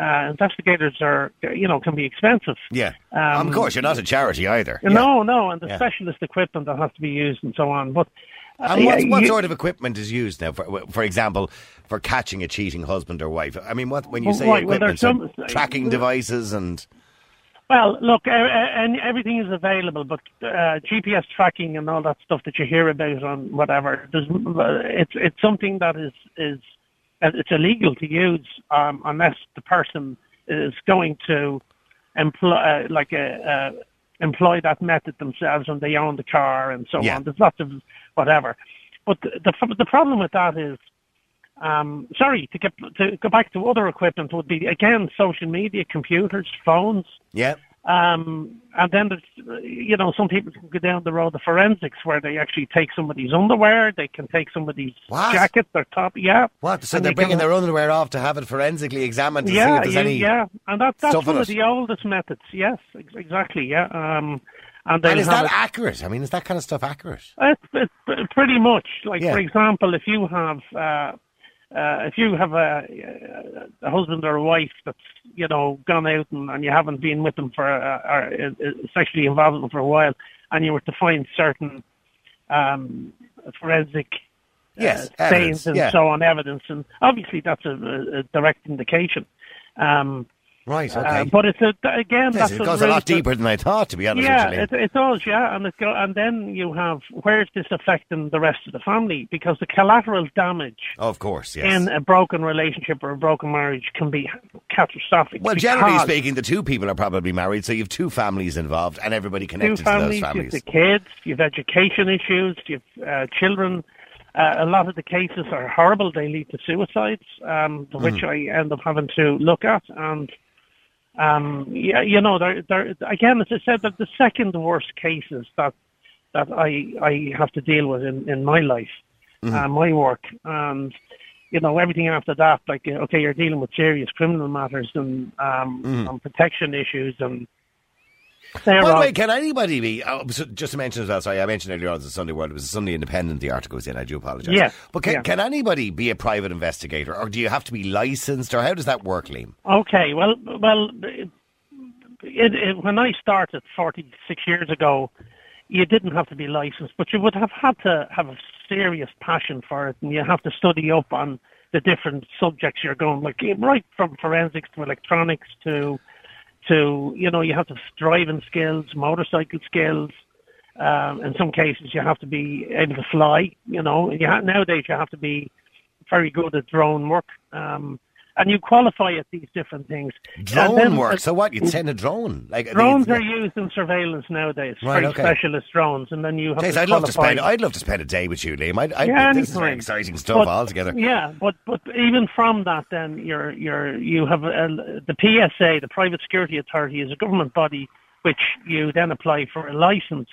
Uh, 0.00 0.28
investigators 0.30 0.96
are, 1.00 1.32
you 1.42 1.66
know, 1.66 1.80
can 1.80 1.96
be 1.96 2.04
expensive. 2.04 2.54
yeah. 2.70 2.92
um, 3.12 3.48
of 3.48 3.52
course, 3.54 3.74
you're 3.74 3.82
not 3.82 3.98
a 3.98 4.02
charity 4.02 4.46
either. 4.46 4.78
Yeah. 4.84 4.90
No, 4.90 5.24
no, 5.24 5.50
and 5.50 5.60
the 5.60 5.66
Yeah. 5.66 5.76
specialist 5.76 6.18
equipment 6.22 6.66
that 6.66 6.78
has 6.78 6.92
to 6.94 7.00
be 7.00 7.08
used 7.10 7.42
and 7.42 7.52
so 7.56 7.70
on. 7.72 7.92
But 7.92 8.06
uh, 8.60 8.68
And 8.76 8.84
what, 8.84 9.02
what 9.08 9.22
you- 9.22 9.26
sort 9.26 9.44
of 9.44 9.50
equipment 9.50 9.98
is 9.98 10.12
used 10.12 10.40
now? 10.40 10.52
For, 10.52 10.86
for 10.90 11.02
example, 11.02 11.50
for 11.88 11.98
catching 11.98 12.44
a 12.44 12.48
cheating 12.48 12.84
husband 12.84 13.20
or 13.20 13.28
wife. 13.28 13.56
I 13.68 13.74
mean, 13.74 13.88
what 13.90 14.06
when 14.06 14.22
you 14.22 14.28
Well, 14.28 14.38
say 14.38 14.46
well, 14.46 14.58
equipment, 14.62 15.00
so 15.00 15.08
some- 15.08 15.46
tracking 15.48 15.88
devices 15.90 16.52
and 16.52 16.86
Well, 17.70 17.98
look, 18.02 18.22
uh, 18.26 18.30
and 18.32 18.98
everything 18.98 19.38
is 19.38 19.50
available, 19.52 20.02
but 20.02 20.18
uh, 20.42 20.80
GPS 20.90 21.22
tracking 21.36 21.76
and 21.76 21.88
all 21.88 22.02
that 22.02 22.16
stuff 22.24 22.40
that 22.44 22.58
you 22.58 22.66
hear 22.66 22.88
about 22.88 23.22
on 23.22 23.52
whatever, 23.56 24.08
uh, 24.12 24.18
it's 25.02 25.12
it's 25.14 25.40
something 25.40 25.78
that 25.78 25.94
is 25.96 26.12
is 26.36 26.58
uh, 27.22 27.30
it's 27.32 27.52
illegal 27.52 27.94
to 27.94 28.10
use 28.10 28.44
um, 28.72 29.00
unless 29.04 29.36
the 29.54 29.62
person 29.62 30.16
is 30.48 30.74
going 30.88 31.16
to 31.28 31.60
employ 32.16 32.56
uh, 32.56 32.86
like 32.90 33.12
a. 33.12 33.26
Uh, 33.52 33.82
employ 34.22 34.60
that 34.62 34.82
method 34.82 35.14
themselves 35.18 35.66
and 35.66 35.80
they 35.80 35.96
own 35.96 36.14
the 36.14 36.22
car 36.22 36.72
and 36.72 36.86
so 36.90 37.02
Yeah. 37.02 37.16
on. 37.16 37.22
There's 37.24 37.38
lots 37.40 37.58
of 37.58 37.72
whatever. 38.16 38.54
But 39.06 39.18
the, 39.22 39.30
the 39.46 39.74
the 39.78 39.86
problem 39.86 40.18
with 40.18 40.32
that 40.32 40.58
is 40.58 40.76
um, 41.60 42.08
sorry, 42.16 42.48
to 42.52 42.58
get 42.58 42.72
to 42.96 43.16
go 43.18 43.28
back 43.28 43.52
to 43.52 43.68
other 43.68 43.86
equipment 43.88 44.32
would 44.32 44.48
be 44.48 44.66
again 44.66 45.08
social 45.16 45.48
media, 45.48 45.84
computers, 45.84 46.48
phones, 46.64 47.04
yeah. 47.32 47.54
um, 47.84 48.60
and 48.78 48.90
then 48.92 49.08
there's 49.08 49.62
you 49.62 49.96
know 49.96 50.12
some 50.16 50.28
people 50.28 50.52
can 50.52 50.68
go 50.68 50.78
down 50.78 51.02
the 51.04 51.12
road 51.12 51.34
of 51.34 51.42
forensics 51.42 51.98
where 52.04 52.20
they 52.20 52.38
actually 52.38 52.66
take 52.66 52.90
somebody's 52.94 53.32
underwear, 53.32 53.92
they 53.96 54.08
can 54.08 54.26
take 54.28 54.50
somebody's 54.52 54.94
What? 55.08 55.32
jacket, 55.32 55.66
their 55.72 55.86
top, 55.94 56.12
yeah. 56.16 56.46
What? 56.60 56.84
So 56.84 56.98
they're 56.98 57.10
they 57.10 57.14
bringing 57.14 57.32
can- 57.32 57.38
their 57.38 57.52
underwear 57.52 57.90
off 57.90 58.10
to 58.10 58.20
have 58.20 58.38
it 58.38 58.46
forensically 58.46 59.02
examined 59.02 59.46
to 59.48 59.52
see 59.52 59.56
yeah, 59.58 59.76
if 59.78 59.82
there's 59.84 59.94
yeah, 59.94 60.00
any. 60.00 60.14
yeah, 60.16 60.44
and 60.66 60.80
that, 60.80 60.96
that's 60.98 61.14
one 61.26 61.36
of 61.38 61.46
the 61.46 61.62
oldest 61.62 62.04
methods. 62.04 62.42
Yes, 62.52 62.78
ex- 62.98 63.14
exactly. 63.16 63.66
Yeah, 63.66 63.86
um, 63.92 64.40
and, 64.86 65.02
they 65.02 65.10
And 65.10 65.20
is 65.20 65.26
that 65.26 65.44
it- 65.44 65.52
accurate? 65.52 66.02
I 66.04 66.08
mean, 66.08 66.22
is 66.22 66.30
that 66.30 66.44
kind 66.44 66.56
of 66.56 66.64
stuff 66.64 66.82
accurate? 66.82 67.22
It's, 67.38 67.62
it's 68.08 68.32
pretty 68.32 68.58
much 68.58 68.86
like, 69.04 69.20
Yeah. 69.20 69.32
for 69.32 69.38
example, 69.40 69.94
if 69.94 70.02
you 70.06 70.26
have 70.28 70.60
uh, 70.74 71.12
uh, 71.74 72.02
if 72.06 72.18
you 72.18 72.34
have 72.34 72.52
a, 72.52 72.84
a 73.82 73.90
husband 73.90 74.24
or 74.24 74.36
a 74.36 74.42
wife 74.42 74.72
that's 74.84 74.98
you 75.34 75.46
know 75.48 75.78
gone 75.86 76.06
out 76.06 76.26
and, 76.32 76.50
and 76.50 76.64
you 76.64 76.70
haven't 76.70 77.00
been 77.00 77.22
with 77.22 77.36
them 77.36 77.50
for 77.50 77.66
uh, 77.66 78.00
or 78.04 78.34
uh, 78.34 78.70
sexually 78.92 79.26
involved 79.26 79.54
with 79.54 79.62
them 79.62 79.70
for 79.70 79.78
a 79.78 79.86
while, 79.86 80.12
and 80.50 80.64
you 80.64 80.72
were 80.72 80.80
to 80.80 80.92
find 80.98 81.26
certain 81.36 81.82
um, 82.48 83.12
forensic 83.60 84.08
Yes, 84.76 85.10
uh, 85.18 85.24
evidence, 85.24 85.60
stains 85.62 85.66
and 85.66 85.76
yeah. 85.76 85.90
so 85.90 86.08
on 86.08 86.22
evidence, 86.22 86.62
and 86.68 86.84
obviously 87.02 87.40
that's 87.40 87.64
a, 87.64 87.70
a 87.70 88.18
a 88.20 88.22
direct 88.32 88.66
indication. 88.66 89.26
Um, 89.76 90.26
Right. 90.70 90.96
uh, 90.96 91.00
Okay. 91.00 91.24
but 91.30 91.44
it's 91.46 91.60
a, 91.60 91.74
again, 91.88 92.32
Yes, 92.32 92.34
that's 92.34 92.52
it 92.52 92.58
goes 92.58 92.80
a 92.80 92.84
really 92.84 92.92
lot 92.94 93.04
deeper 93.04 93.34
than 93.34 93.46
I 93.46 93.56
thought, 93.56 93.88
to 93.90 93.96
be 93.96 94.06
honest 94.08 94.26
yeah, 94.28 94.50
with 94.50 94.70
you. 94.72 94.78
it, 94.78 94.82
it 94.84 94.92
does, 94.92 95.26
yeah, 95.26 95.54
and 95.54 95.66
it 95.66 95.74
go, 95.78 95.92
and 95.94 96.14
then 96.14 96.54
you 96.54 96.72
have 96.72 97.00
where's 97.10 97.48
this 97.54 97.66
affecting 97.72 98.28
the 98.30 98.38
rest 98.38 98.60
of 98.66 98.72
the 98.72 98.78
family? 98.78 99.26
Because 99.30 99.56
the 99.58 99.66
collateral 99.66 100.28
damage 100.36 100.78
Of 100.98 101.18
course, 101.18 101.56
yes. 101.56 101.64
in 101.74 101.88
a 101.88 102.00
broken 102.00 102.42
relationship 102.44 103.02
or 103.02 103.10
a 103.10 103.16
broken 103.16 103.50
marriage 103.52 103.90
can 103.94 104.10
be 104.10 104.30
catastrophic. 104.70 105.42
well, 105.42 105.54
generally 105.56 105.98
speaking, 105.98 106.34
the 106.34 106.42
two 106.42 106.62
people 106.62 106.88
are 106.88 106.94
probably 106.94 107.32
married, 107.32 107.64
so 107.64 107.72
you 107.72 107.80
have 107.82 107.88
two 107.88 108.10
families 108.10 108.56
involved 108.56 108.98
and 109.04 109.12
everybody 109.12 109.46
two 109.46 109.52
connected 109.58 109.78
to 109.78 109.84
those 109.84 110.20
families. 110.20 110.52
you've 110.54 110.64
the 110.64 110.70
kids, 110.70 111.04
you've 111.24 111.40
education 111.40 112.08
issues, 112.08 112.56
you've 112.66 112.82
uh, 113.06 113.26
children. 113.32 113.82
Uh, 114.36 114.54
a 114.58 114.64
lot 114.66 114.88
of 114.88 114.94
the 114.94 115.02
cases 115.02 115.44
are 115.50 115.66
horrible. 115.66 116.12
They 116.12 116.28
lead 116.28 116.48
to 116.50 116.58
suicides, 116.64 117.24
um, 117.42 117.86
Mm. 117.92 118.00
which 118.00 118.22
I 118.22 118.36
end 118.56 118.72
up 118.72 118.78
having 118.84 119.08
to 119.16 119.32
look 119.38 119.64
at. 119.64 119.82
And 119.88 120.30
um, 121.18 121.66
yeah, 121.70 122.02
you 122.02 122.20
know, 122.20 122.38
they're, 122.38 122.62
they're, 122.62 122.94
again, 123.06 123.40
as 123.40 123.48
I 123.50 123.58
said, 123.64 123.82
that 123.82 123.98
the 123.98 124.06
second 124.16 124.54
worst 124.54 124.94
cases 124.96 125.46
that 125.56 125.74
that 126.32 126.52
I 126.52 126.92
I 127.02 127.32
have 127.36 127.50
to 127.52 127.60
deal 127.60 127.88
with 127.88 128.02
in, 128.04 128.28
in 128.28 128.44
my 128.44 128.60
life, 128.60 128.88
Mm-hmm. 129.42 129.54
uh, 129.56 129.68
my 129.68 129.90
work, 129.90 130.22
and 130.44 130.94
you 131.50 131.60
know 131.60 131.78
everything 131.78 132.08
after 132.08 132.34
that. 132.34 132.60
Like, 132.68 132.86
okay, 132.86 133.20
you're 133.20 133.32
dealing 133.32 133.58
with 133.58 133.70
serious 133.74 134.10
criminal 134.10 134.48
matters 134.48 134.90
and 134.94 135.32
um, 135.38 135.82
and 135.84 136.22
protection 136.22 136.74
issues 136.74 137.14
and. 137.20 137.46
They're 138.64 138.82
By 138.82 138.90
the 138.90 138.96
way, 138.96 139.12
can 139.12 139.30
anybody 139.30 139.80
be? 139.80 140.02
Oh, 140.04 140.26
so 140.28 140.44
just 140.44 140.72
to 140.72 140.78
mention 140.78 141.02
as 141.02 141.08
well, 141.08 141.20
sorry, 141.20 141.40
I 141.40 141.46
mentioned 141.46 141.74
earlier 141.74 141.90
on 141.90 142.00
the 142.00 142.10
Sunday 142.10 142.32
World. 142.32 142.50
It 142.50 142.54
was 142.54 142.64
a 142.64 142.68
Sunday 142.68 142.94
Independent. 142.94 143.40
The 143.40 143.50
article 143.50 143.76
was 143.76 143.86
in. 143.86 143.96
I 143.96 144.04
do 144.04 144.16
apologise. 144.16 144.54
Yeah, 144.54 144.70
but 144.92 145.02
can, 145.02 145.14
yeah. 145.14 145.22
can 145.22 145.40
anybody 145.40 145.90
be 145.90 146.10
a 146.10 146.16
private 146.16 146.52
investigator, 146.52 147.16
or 147.16 147.28
do 147.28 147.38
you 147.38 147.48
have 147.48 147.64
to 147.64 147.72
be 147.72 147.84
licensed, 147.84 148.54
or 148.54 148.62
how 148.62 148.74
does 148.74 148.86
that 148.86 149.04
work, 149.04 149.26
Liam? 149.26 149.54
Okay, 149.64 150.14
well, 150.14 150.34
well, 150.60 150.90
it, 151.02 152.54
it, 152.54 152.84
when 152.84 152.98
I 152.98 153.12
started 153.20 153.62
46 153.76 154.42
years 154.46 154.68
ago, 154.70 155.10
you 155.68 155.86
didn't 155.86 156.14
have 156.14 156.26
to 156.28 156.36
be 156.36 156.48
licensed, 156.48 156.94
but 156.98 157.12
you 157.12 157.20
would 157.20 157.34
have 157.34 157.50
had 157.50 157.78
to 157.84 158.08
have 158.10 158.28
a 158.28 158.36
serious 158.68 159.10
passion 159.20 159.62
for 159.66 159.88
it, 159.88 159.96
and 160.00 160.12
you 160.12 160.24
have 160.24 160.42
to 160.42 160.50
study 160.50 160.90
up 160.90 161.12
on 161.12 161.38
the 161.72 161.80
different 161.80 162.26
subjects 162.38 162.82
you're 162.82 162.94
going, 162.96 163.22
like 163.22 163.40
right 163.58 163.84
from 163.96 164.16
forensics 164.20 164.68
to 164.74 164.82
electronics 164.82 165.46
to, 165.62 166.00
to 166.68 167.12
you 167.16 167.30
know, 167.30 167.40
you 167.40 167.54
have 167.54 167.66
to 167.68 167.74
driving 167.96 168.42
skills, 168.46 168.86
motorcycle 168.94 169.58
skills. 169.66 170.10
Um, 170.78 171.22
in 171.22 171.34
some 171.36 171.52
cases, 171.52 171.92
you 171.92 172.00
have 172.00 172.18
to 172.20 172.26
be 172.26 172.66
able 172.70 172.94
to 172.94 173.04
fly. 173.10 173.50
You 173.66 173.82
know, 173.82 174.12
you 174.12 174.26
ha- 174.26 174.40
nowadays 174.40 174.84
you 174.88 174.94
have 174.94 175.10
to 175.10 175.16
be 175.16 175.50
very 176.08 176.30
good 176.30 176.54
at 176.54 176.66
drone 176.66 177.08
work. 177.08 177.26
Um, 177.52 178.00
and 178.40 178.50
you 178.50 178.58
qualify 178.58 179.12
at 179.12 179.26
these 179.30 179.46
different 179.54 179.86
things. 179.86 180.12
Drone 180.42 180.76
then, 180.76 180.96
work. 180.96 181.14
uh, 181.14 181.16
so 181.18 181.32
what? 181.34 181.52
You'd 181.52 181.68
send 181.68 181.88
a 181.88 181.94
drone? 181.94 182.46
Like 182.48 182.72
drones 182.72 183.06
are 183.08 183.20
used 183.20 183.56
in 183.56 183.70
surveillance 183.74 184.24
nowadays. 184.30 184.76
Right, 184.82 185.00
very 185.00 185.06
okay. 185.06 185.22
specialist 185.22 185.66
drones, 185.72 186.08
and 186.10 186.24
then 186.24 186.38
you 186.38 186.54
have 186.54 186.58
Jeez, 186.64 186.76
I'd 186.76 186.88
love 186.88 187.04
to 187.04 187.12
spend. 187.12 187.38
I'd 187.38 187.60
love 187.60 187.72
to 187.74 187.78
spend 187.78 188.00
a 188.00 188.04
day 188.04 188.28
with 188.28 188.44
you, 188.44 188.56
Liam. 188.56 188.78
I'd, 188.78 188.92
I'd, 188.94 189.08
Yeah, 189.08 189.32
this 189.32 189.50
is 189.50 189.56
very 189.56 189.74
exciting 189.74 190.16
stuff 190.16 190.38
But- 190.38 190.48
altogether. 190.48 190.92
Yeah, 190.96 191.32
but 191.38 191.54
but 191.66 191.80
even 191.94 192.26
from 192.34 192.64
that, 192.64 192.86
then 192.90 193.18
you're 193.18 193.52
you're 193.52 193.96
you 193.98 194.26
have 194.26 194.44
a, 194.44 194.68
the 195.06 195.14
PSA, 195.20 195.80
the 195.80 195.88
Private 195.90 196.22
Security 196.22 196.56
Authority, 196.56 197.02
is 197.02 197.12
a 197.12 197.16
government 197.16 197.54
body 197.54 197.88
which 198.22 198.40
you 198.66 198.92
then 198.92 199.10
apply 199.10 199.46
for 199.52 199.68
a 199.68 199.72
license. 199.72 200.28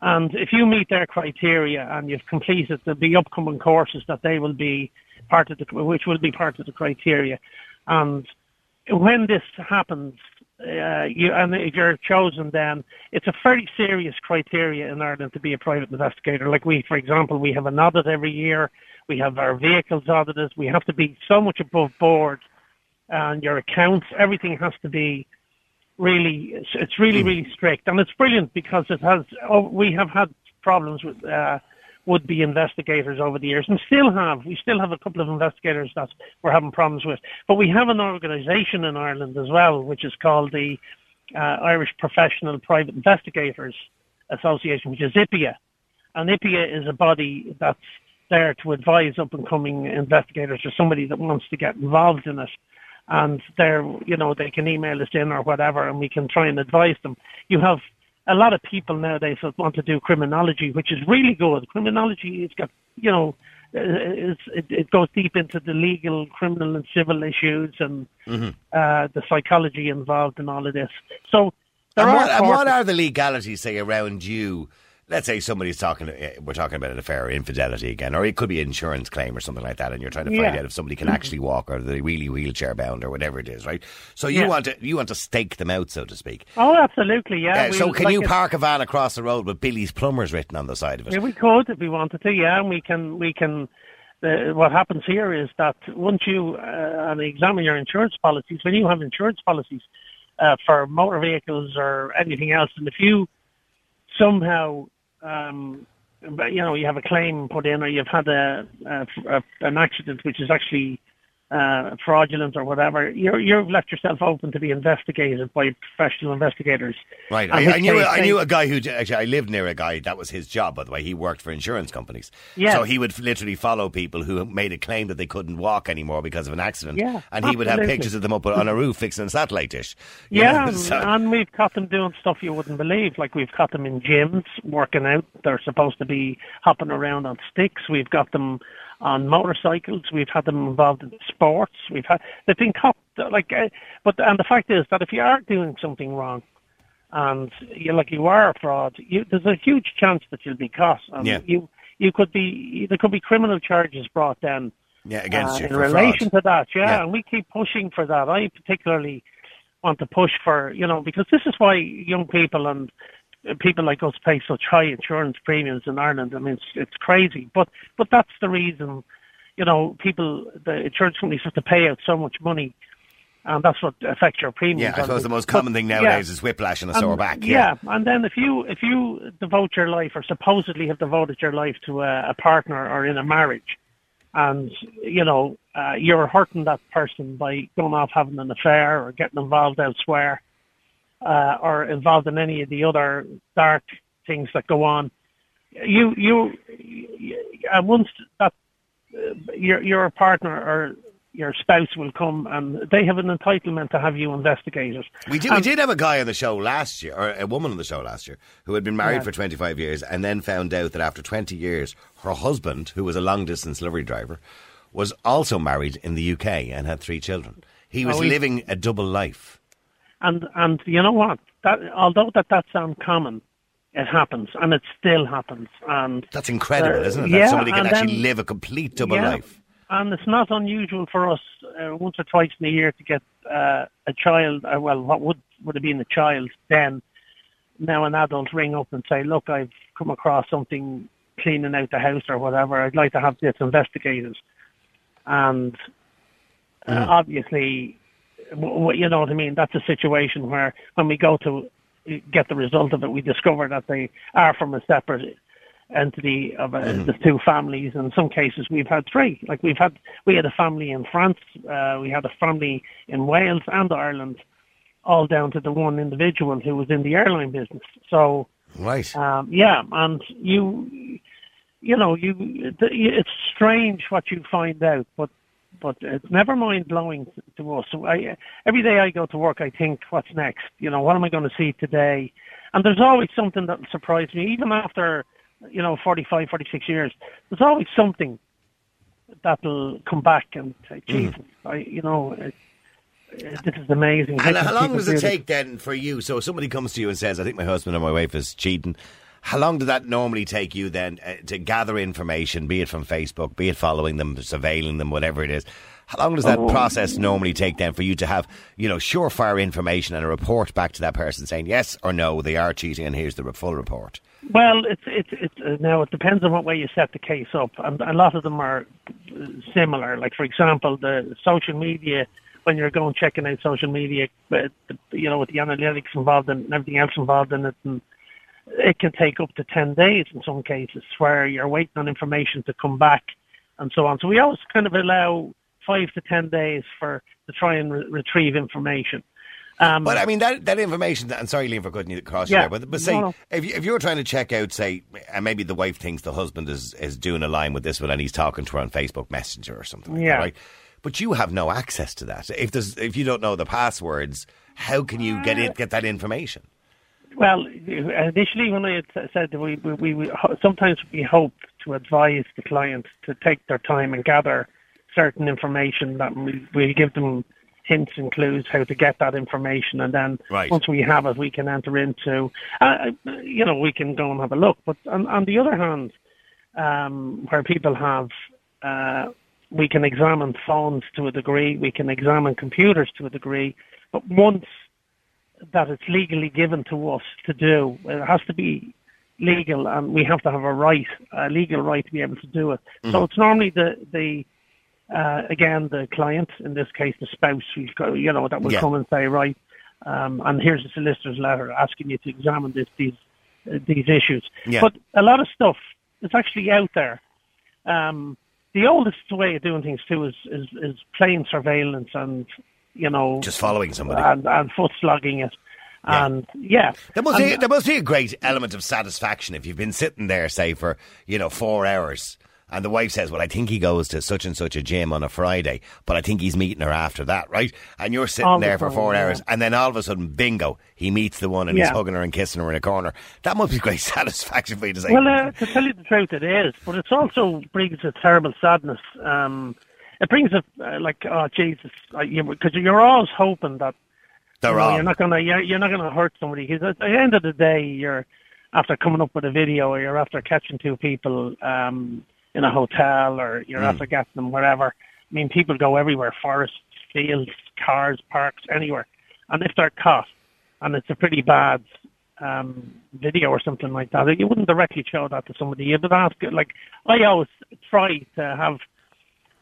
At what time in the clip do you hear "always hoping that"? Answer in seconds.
443.00-443.94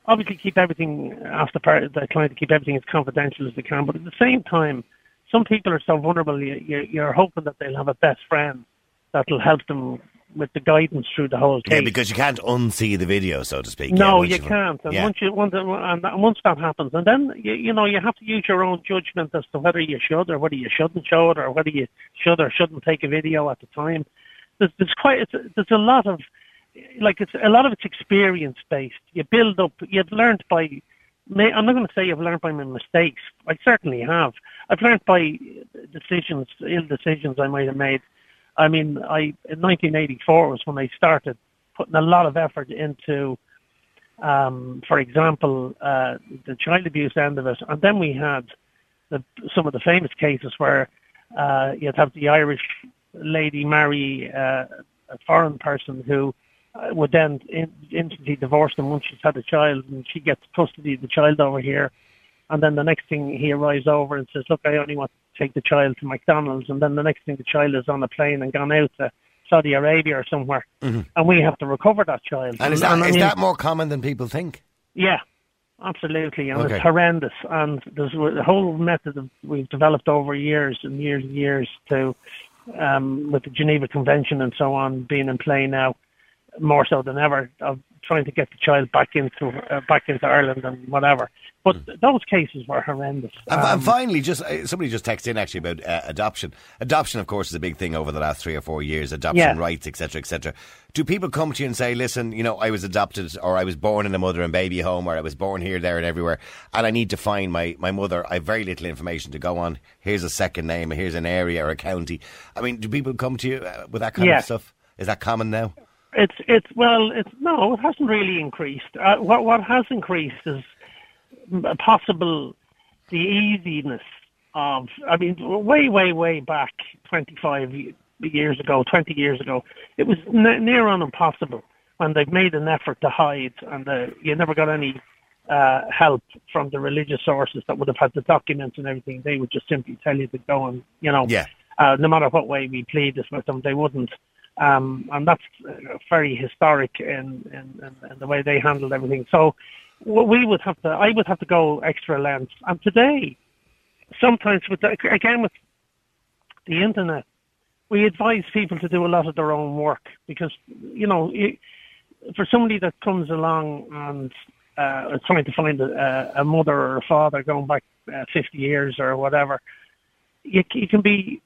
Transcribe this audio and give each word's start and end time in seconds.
obviously 0.07 0.37
keep 0.37 0.59
everything 0.59 1.19
ask 1.25 1.53
the, 1.53 1.61
part, 1.61 1.93
the 1.95 2.07
client 2.11 2.33
to 2.33 2.39
keep 2.39 2.51
everything 2.51 2.77
as 2.77 2.83
confidential 2.91 3.47
as 3.49 3.55
they 3.55 3.63
can, 3.63 3.87
but 3.87 3.97
at 3.97 4.05
the 4.05 4.13
same 4.19 4.43
time, 4.43 4.85
some 5.31 5.45
people 5.45 5.73
are 5.73 5.81
so 5.85 5.97
vulnerable. 5.97 6.41
You, 6.41 6.55
you, 6.55 6.79
you're 6.91 7.13
hoping 7.13 7.45
that 7.45 7.57
they'll 7.59 7.77
have 7.77 7.89
a 7.89 7.95
best 7.95 8.21
friend 8.29 8.65
that'll 9.13 9.41
help 9.41 9.67
them 9.67 10.01
with 10.37 10.53
the 10.53 10.61
guidance 10.61 11.07
through 11.15 11.29
the 11.29 11.37
whole 11.37 11.61
case. 11.63 11.75
yeah, 11.75 11.81
because 11.81 12.09
you 12.09 12.15
can't 12.15 12.39
unsee 12.41 12.99
the 12.99 13.07
video, 13.07 13.43
so 13.43 13.63
to 13.63 13.71
speak. 13.71 13.93
No, 13.93 14.19
once 14.19 14.31
you 14.31 14.39
can't. 14.39 14.81
And 14.85 14.93
yeah. 14.93 15.05
once 15.05 15.17
you 15.21 15.33
once, 15.33 15.53
and 15.55 16.05
and 16.05 16.23
once 16.23 16.39
that 16.45 16.59
happens, 16.59 16.93
and 16.95 17.05
then 17.05 17.33
you, 17.37 17.53
you 17.53 17.73
know 17.73 17.85
you 17.85 18.01
have 18.01 18.15
to 18.17 18.25
use 18.25 18.45
your 18.49 18.63
own 18.63 18.83
judgment 18.87 19.31
as 19.35 19.45
to 19.53 19.59
whether 19.59 19.81
you 19.81 19.99
should 20.01 20.31
or 20.31 20.39
whether 20.39 20.55
you 20.55 20.69
shouldn't 20.71 21.07
show 21.07 21.31
it 21.31 21.39
or 21.39 21.51
whether 21.51 21.71
you 21.71 21.87
should 22.23 22.41
or 22.41 22.51
shouldn't 22.51 22.85
take 22.85 23.03
a 23.03 23.09
video 23.09 23.51
at 23.51 23.61
the 23.61 23.67
time. 23.75 24.07
There's, 24.59 24.71
there's 24.79 24.95
quite 25.01 25.21
it's, 25.21 25.33
there's 25.33 25.71
a 25.71 25.77
lot 25.77 26.07
of 26.07 26.21
like 27.01 27.21
it's 27.21 27.33
a 27.43 27.49
lot 27.49 27.67
of 27.67 27.73
it's 27.73 27.85
experience 27.85 28.59
based. 28.69 28.95
You 29.13 29.25
build 29.25 29.59
up. 29.61 29.73
You've 29.89 30.13
learned 30.13 30.45
by. 30.49 30.81
I'm 31.33 31.67
not 31.67 31.75
going 31.75 31.87
to 31.87 31.93
say 31.95 32.05
you've 32.07 32.21
learned 32.21 32.41
by 32.41 32.51
my 32.53 32.65
mistakes. 32.65 33.23
I 33.47 33.57
certainly 33.65 34.01
have. 34.01 34.33
I've 34.69 34.83
learned 34.83 35.05
by 35.05 35.39
decisions, 35.93 36.49
ill 36.67 36.83
decisions 36.83 37.39
I 37.39 37.47
might 37.47 37.69
have 37.69 37.77
made. 37.77 38.03
I 38.57 38.69
mean, 38.69 38.99
I 38.99 39.35
in 39.49 39.61
1984 39.61 40.49
was 40.49 40.61
when 40.65 40.79
I 40.79 40.89
started 40.97 41.37
putting 41.77 41.95
a 41.95 42.01
lot 42.01 42.27
of 42.27 42.37
effort 42.37 42.71
into, 42.71 43.39
um, 44.21 44.83
for 44.89 44.99
example, 44.99 45.75
uh, 45.81 46.19
the 46.47 46.57
child 46.57 46.87
abuse 46.87 47.17
end 47.17 47.39
of 47.39 47.47
it, 47.47 47.59
and 47.69 47.81
then 47.81 47.99
we 47.99 48.13
had 48.13 48.47
the, 49.11 49.23
some 49.55 49.67
of 49.67 49.73
the 49.73 49.81
famous 49.81 50.13
cases 50.19 50.53
where 50.59 50.89
uh, 51.39 51.73
you'd 51.79 51.97
have 51.97 52.13
the 52.15 52.29
Irish 52.29 52.63
lady 53.15 53.65
marry 53.65 54.33
uh, 54.33 54.67
a 55.09 55.19
foreign 55.27 55.59
person 55.59 56.03
who 56.07 56.35
would 56.93 57.13
then 57.13 57.41
in, 57.49 57.73
instantly 57.91 58.37
divorce 58.37 58.75
them 58.77 58.91
once 58.91 59.05
she's 59.09 59.19
had 59.23 59.37
a 59.37 59.43
child, 59.43 59.85
and 59.91 60.07
she 60.13 60.21
gets 60.21 60.41
custody 60.55 60.95
of 60.95 61.01
the 61.01 61.09
child 61.09 61.41
over 61.41 61.61
here. 61.61 61.91
And 62.49 62.63
then 62.63 62.75
the 62.75 62.83
next 62.83 63.09
thing 63.09 63.37
he 63.39 63.53
arrives 63.53 63.87
over 63.87 64.17
and 64.17 64.29
says, 64.33 64.45
"Look, 64.49 64.61
I 64.65 64.77
only 64.77 64.97
want 64.97 65.11
to 65.13 65.43
take 65.43 65.55
the 65.55 65.61
child 65.61 65.97
to 65.99 66.07
McDonald's." 66.07 66.69
And 66.69 66.81
then 66.83 66.95
the 66.95 67.03
next 67.03 67.25
thing 67.25 67.37
the 67.37 67.45
child 67.45 67.75
is 67.75 67.89
on 67.89 68.03
a 68.03 68.09
plane 68.09 68.43
and 68.43 68.53
gone 68.53 68.73
out 68.73 68.91
to 68.99 69.11
Saudi 69.49 69.73
Arabia 69.73 70.17
or 70.19 70.25
somewhere, 70.25 70.65
and 70.81 71.07
we 71.25 71.41
have 71.41 71.59
to 71.59 71.67
recover 71.67 72.05
that 72.05 72.23
child. 72.25 72.55
Mm-hmm. 72.55 72.63
And 72.63 72.75
is 72.75 72.81
that, 72.81 72.93
I 72.93 73.07
is 73.07 73.13
mean- 73.13 73.21
that 73.21 73.39
more 73.39 73.55
common 73.57 73.89
than 73.89 74.01
people 74.01 74.27
think? 74.29 74.63
yeah, 74.95 75.19
absolutely, 75.85 76.51
and 76.51 76.61
Okay. 76.61 76.75
it's 76.75 76.83
horrendous. 76.83 77.33
And 77.49 77.83
there's 77.93 78.15
a 78.15 78.43
whole 78.43 78.77
method 78.77 79.15
that 79.15 79.29
we've 79.45 79.69
developed 79.69 80.09
over 80.09 80.35
years 80.35 80.79
and 80.83 81.01
years 81.01 81.25
and 81.25 81.35
years 81.35 81.69
to, 81.89 82.15
um, 82.79 83.31
with 83.33 83.45
the 83.45 83.51
Geneva 83.51 83.89
Convention 83.89 84.43
and 84.43 84.53
so 84.57 84.75
on 84.75 85.03
being 85.03 85.29
in 85.29 85.39
play 85.39 85.67
now, 85.67 85.95
more 86.59 86.85
so 86.87 87.03
than 87.03 87.19
ever, 87.19 87.51
of 87.61 87.79
trying 88.03 88.25
to 88.25 88.31
get 88.33 88.49
the 88.51 88.57
child 88.61 88.91
back 88.93 89.11
into 89.15 89.49
uh, 89.73 89.81
back 89.89 90.05
into 90.09 90.27
Ireland 90.27 90.65
and 90.65 90.89
whatever. 90.89 91.31
But 91.63 91.77
those 92.01 92.25
cases 92.25 92.67
were 92.67 92.81
horrendous. 92.81 93.33
And, 93.47 93.61
Um, 93.61 93.67
and 93.67 93.85
finally, 93.85 94.23
just 94.23 94.41
uh, 94.41 94.67
somebody 94.67 94.89
just 94.91 95.05
texted 95.05 95.27
in 95.29 95.37
actually 95.37 95.59
about 95.59 95.85
uh, 95.87 96.01
adoption. 96.07 96.55
Adoption, 96.81 97.21
of 97.21 97.27
course, 97.27 97.49
is 97.51 97.55
a 97.55 97.61
big 97.61 97.77
thing 97.77 97.95
over 97.95 98.11
the 98.11 98.19
last 98.21 98.43
three 98.43 98.57
or 98.57 98.63
four 98.63 98.83
years. 98.83 99.13
Adoption 99.13 99.37
Yeah. 99.57 99.59
rights, 99.59 99.87
etc., 99.87 100.19
etc. 100.21 100.55
Do 100.95 101.05
people 101.05 101.29
come 101.29 101.53
to 101.53 101.63
you 101.63 101.67
and 101.67 101.77
say, 101.77 101.95
"Listen, 101.95 102.33
you 102.33 102.43
know, 102.43 102.57
I 102.57 102.71
was 102.71 102.83
adopted, 102.83 103.37
or 103.43 103.59
I 103.59 103.65
was 103.65 103.77
born 103.77 104.07
in 104.07 104.15
a 104.15 104.19
mother 104.19 104.41
and 104.41 104.51
baby 104.53 104.81
home, 104.81 105.07
or 105.07 105.17
I 105.17 105.21
was 105.21 105.35
born 105.35 105.61
here, 105.61 105.79
there, 105.79 105.99
and 105.99 106.07
everywhere, 106.07 106.39
and 106.73 106.87
I 106.87 106.91
need 106.91 107.11
to 107.11 107.19
find 107.19 107.53
my 107.53 107.77
my 107.79 107.91
mother. 107.91 108.25
I 108.31 108.35
have 108.35 108.45
very 108.45 108.65
little 108.65 108.87
information 108.87 109.31
to 109.33 109.39
go 109.39 109.59
on. 109.59 109.79
Here's 110.01 110.25
a 110.25 110.31
second 110.31 110.67
name. 110.67 110.91
Here's 110.91 111.15
an 111.15 111.27
area 111.27 111.63
or 111.65 111.69
a 111.69 111.77
county. 111.77 112.21
I 112.57 112.63
mean, 112.63 112.79
do 112.79 112.89
people 112.89 113.13
come 113.13 113.37
to 113.37 113.47
you 113.49 113.57
uh, 113.59 113.85
with 113.91 114.01
that 114.01 114.15
kind 114.15 114.29
Yeah. 114.29 114.39
of 114.39 114.45
stuff? 114.45 114.75
Is 114.97 115.07
that 115.09 115.21
common 115.21 115.51
now? 115.51 115.75
It's 116.14 116.35
it's 116.49 116.66
well, 116.75 117.11
it's 117.12 117.31
no, 117.40 117.75
it 117.75 117.81
hasn't 117.81 118.09
really 118.09 118.40
increased. 118.40 118.96
Uh, 119.01 119.16
what 119.18 119.44
what 119.44 119.62
has 119.62 119.85
increased 119.90 120.44
is 120.46 120.62
possible 121.79 122.57
the 123.11 123.18
easiness 123.18 124.03
of. 124.55 124.88
I 125.09 125.16
mean, 125.16 125.37
way 125.64 125.88
way 125.88 126.12
way 126.12 126.40
back, 126.40 126.73
twenty 127.09 127.37
five 127.40 127.73
years 128.20 128.59
ago, 128.59 128.85
twenty 128.90 129.14
years 129.16 129.40
ago, 129.40 129.62
it 129.99 130.07
was 130.07 130.18
n- 130.29 130.64
near 130.64 130.88
on 130.88 131.01
impossible 131.03 131.62
when 131.99 132.12
they've 132.12 132.33
made 132.33 132.55
an 132.55 132.66
effort 132.66 133.01
to 133.03 133.11
hide, 133.11 133.53
and 133.68 133.88
uh, 133.88 134.07
you 134.23 134.35
never 134.35 134.55
got 134.55 134.68
any 134.68 135.01
uh, 135.49 135.83
help 135.96 136.23
from 136.53 136.70
the 136.70 136.81
religious 136.81 137.20
sources 137.25 137.62
that 137.68 137.79
would 137.79 137.88
have 137.88 137.96
had 137.99 138.11
the 138.14 138.23
documents 138.23 138.79
and 138.79 138.87
everything. 138.88 139.23
They 139.25 139.37
would 139.37 139.51
just 139.51 139.68
simply 139.68 139.96
tell 140.03 140.16
you 140.16 140.27
to 140.29 140.38
go 140.38 140.66
and 140.66 140.83
you 141.01 141.12
know 141.12 141.27
Yeah. 141.29 141.46
uh, 141.79 141.96
no 142.01 142.09
matter 142.09 142.29
what 142.31 142.49
way 142.49 142.66
we 142.66 142.85
plead 142.90 143.14
this 143.14 143.27
with 143.31 143.46
them, 143.46 143.61
they 143.62 143.75
wouldn't. 143.75 144.11
Um, 144.61 145.09
and 145.11 145.27
that's 145.27 145.42
uh, 145.66 145.96
very 146.11 146.35
historic 146.37 147.01
in, 147.01 147.42
in, 147.53 147.92
in, 148.11 148.18
the 148.18 148.27
way 148.27 148.42
they 148.42 148.61
handled 148.61 148.92
everything. 148.92 149.27
So 149.31 149.55
we 150.05 150.44
would 150.44 150.61
have 150.61 150.81
to, 150.83 150.88
I 150.88 151.11
would 151.11 151.27
have 151.27 151.38
to 151.38 151.46
go 151.46 151.81
extra 151.81 152.20
lengths. 152.20 152.55
And 152.66 152.81
today, 152.83 153.38
sometimes 154.20 154.62
with 154.68 154.81
the, 154.83 154.96
again 155.11 155.40
with 155.40 155.53
the 156.66 156.83
internet, 156.83 157.25
we 157.88 158.05
advise 158.05 158.44
people 158.53 158.79
to 158.81 158.88
do 158.88 159.07
a 159.07 159.09
lot 159.09 159.27
of 159.27 159.35
their 159.35 159.51
own 159.51 159.77
work 159.77 160.07
because 160.27 160.53
you 160.68 161.07
know 161.07 161.31
it, 161.35 161.59
for 162.37 162.46
somebody 162.46 162.79
that 162.79 162.94
comes 163.01 163.31
along 163.31 163.88
and 163.92 164.33
uh, 164.77 165.18
trying 165.27 165.44
to 165.44 165.53
find 165.53 165.81
a, 165.81 166.33
a 166.37 166.44
mother 166.44 166.75
or 166.75 166.99
a 166.99 167.03
father 167.03 167.42
going 167.42 167.66
back 167.66 167.83
uh, 168.14 168.25
50 168.33 168.59
years 168.59 168.96
or 168.99 169.16
whatever, 169.16 169.61
you, 170.44 170.62
you 170.73 170.87
can 170.87 171.01
be 171.01 171.42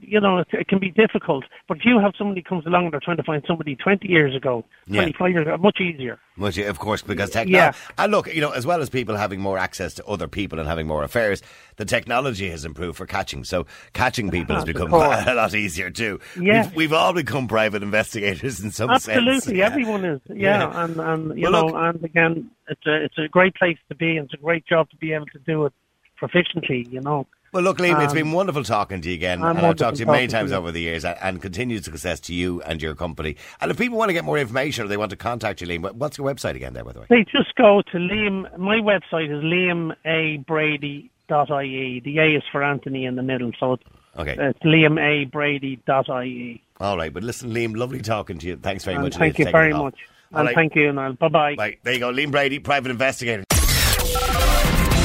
you 0.00 0.20
know, 0.20 0.38
it, 0.38 0.48
it, 0.52 0.68
can 0.68 0.78
be 0.78 0.90
difficult. 0.90 1.44
But 1.68 1.78
if 1.78 1.84
you 1.84 1.98
have 1.98 2.12
somebody 2.16 2.42
comes 2.42 2.66
along 2.66 2.84
and 2.84 2.92
they're 2.92 3.00
trying 3.00 3.16
to 3.16 3.22
find 3.22 3.42
somebody 3.46 3.76
20 3.76 4.08
years 4.08 4.34
ago, 4.34 4.64
yeah. 4.86 5.02
25 5.02 5.30
years 5.30 5.46
ago, 5.46 5.56
much 5.56 5.80
easier. 5.80 6.18
Much, 6.36 6.58
of 6.58 6.78
course, 6.78 7.02
because 7.02 7.30
technology. 7.30 7.52
Yeah. 7.52 7.72
And 7.96 8.12
look, 8.12 8.32
you 8.32 8.40
know, 8.40 8.50
as 8.50 8.66
well 8.66 8.80
as 8.80 8.90
people 8.90 9.16
having 9.16 9.40
more 9.40 9.58
access 9.58 9.94
to 9.94 10.04
other 10.06 10.28
people 10.28 10.58
and 10.58 10.68
having 10.68 10.86
more 10.86 11.02
affairs, 11.02 11.42
the 11.76 11.84
technology 11.84 12.50
has 12.50 12.64
improved 12.64 12.98
for 12.98 13.06
catching. 13.06 13.44
So 13.44 13.66
catching 13.92 14.30
people 14.30 14.56
has 14.56 14.64
become 14.64 14.92
a 14.92 15.34
lot 15.34 15.54
easier 15.54 15.90
too. 15.90 16.20
Yeah. 16.40 16.64
We've, 16.66 16.74
we've, 16.76 16.92
all 16.92 17.12
become 17.12 17.48
private 17.48 17.82
investigators 17.82 18.60
in 18.60 18.70
some 18.70 18.90
Absolutely, 18.90 19.24
sense. 19.24 19.36
Absolutely, 19.38 19.62
everyone 19.64 20.04
is. 20.04 20.20
Yeah, 20.28 20.34
yeah. 20.60 20.84
and 20.84 20.96
and 21.00 21.38
you 21.38 21.50
well, 21.50 21.52
know, 21.52 21.66
look, 21.66 21.74
and 21.76 22.04
again, 22.04 22.50
it's 22.68 22.86
a 22.86 23.04
it's 23.04 23.18
a 23.18 23.28
great 23.28 23.54
place 23.56 23.78
to 23.88 23.94
be, 23.96 24.16
and 24.16 24.26
it's 24.26 24.34
a 24.34 24.42
great 24.42 24.64
job 24.66 24.90
to 24.90 24.96
be 24.96 25.12
able 25.12 25.26
to 25.26 25.38
do 25.40 25.66
it 25.66 25.72
proficiently. 26.20 26.90
You 26.90 27.00
know. 27.00 27.26
Well, 27.54 27.62
look, 27.62 27.78
Liam, 27.78 27.94
um, 27.94 28.02
it's 28.02 28.12
been 28.12 28.32
wonderful 28.32 28.64
talking 28.64 29.00
to 29.00 29.08
you 29.08 29.14
again. 29.14 29.40
and 29.40 29.56
I've 29.60 29.76
talked 29.76 29.98
to 29.98 30.02
you 30.02 30.10
many 30.10 30.26
times 30.26 30.50
over 30.50 30.72
the 30.72 30.80
years 30.80 31.04
and, 31.04 31.16
and 31.22 31.40
continued 31.40 31.84
success 31.84 32.18
to 32.22 32.34
you 32.34 32.60
and 32.62 32.82
your 32.82 32.96
company. 32.96 33.36
And 33.60 33.70
if 33.70 33.78
people 33.78 33.96
want 33.96 34.08
to 34.08 34.12
get 34.12 34.24
more 34.24 34.38
information 34.38 34.84
or 34.84 34.88
they 34.88 34.96
want 34.96 35.10
to 35.10 35.16
contact 35.16 35.60
you, 35.60 35.68
Liam, 35.68 35.88
what's 35.92 36.18
your 36.18 36.26
website 36.26 36.56
again 36.56 36.72
there, 36.72 36.82
by 36.82 36.92
the 36.92 37.02
way? 37.02 37.06
They 37.08 37.22
just 37.22 37.54
go 37.54 37.80
to 37.92 37.96
Liam. 37.96 38.58
My 38.58 38.78
website 38.78 39.30
is 39.30 39.44
liamabrady.ie. 39.44 42.00
The 42.00 42.18
A 42.18 42.36
is 42.36 42.42
for 42.50 42.64
Anthony 42.64 43.04
in 43.04 43.14
the 43.14 43.22
middle, 43.22 43.52
so 43.60 43.74
it's, 43.74 43.84
okay. 44.18 44.34
it's 44.36 44.58
liamabrady.ie. 44.58 46.60
All 46.80 46.96
right, 46.96 47.14
but 47.14 47.22
listen, 47.22 47.50
Liam, 47.50 47.76
lovely 47.76 48.00
talking 48.00 48.38
to 48.38 48.48
you. 48.48 48.56
Thanks 48.56 48.82
very 48.82 48.96
and 48.96 49.04
much. 49.04 49.14
Thank 49.14 49.38
you 49.38 49.48
very 49.52 49.72
much. 49.72 49.94
and 50.32 50.46
right. 50.46 50.56
thank 50.56 50.74
you, 50.74 50.92
Niall. 50.92 51.12
Bye-bye. 51.12 51.54
Bye. 51.54 51.76
There 51.84 51.92
you 51.92 52.00
go, 52.00 52.12
Liam 52.12 52.32
Brady, 52.32 52.58
private 52.58 52.90
investigator. 52.90 53.44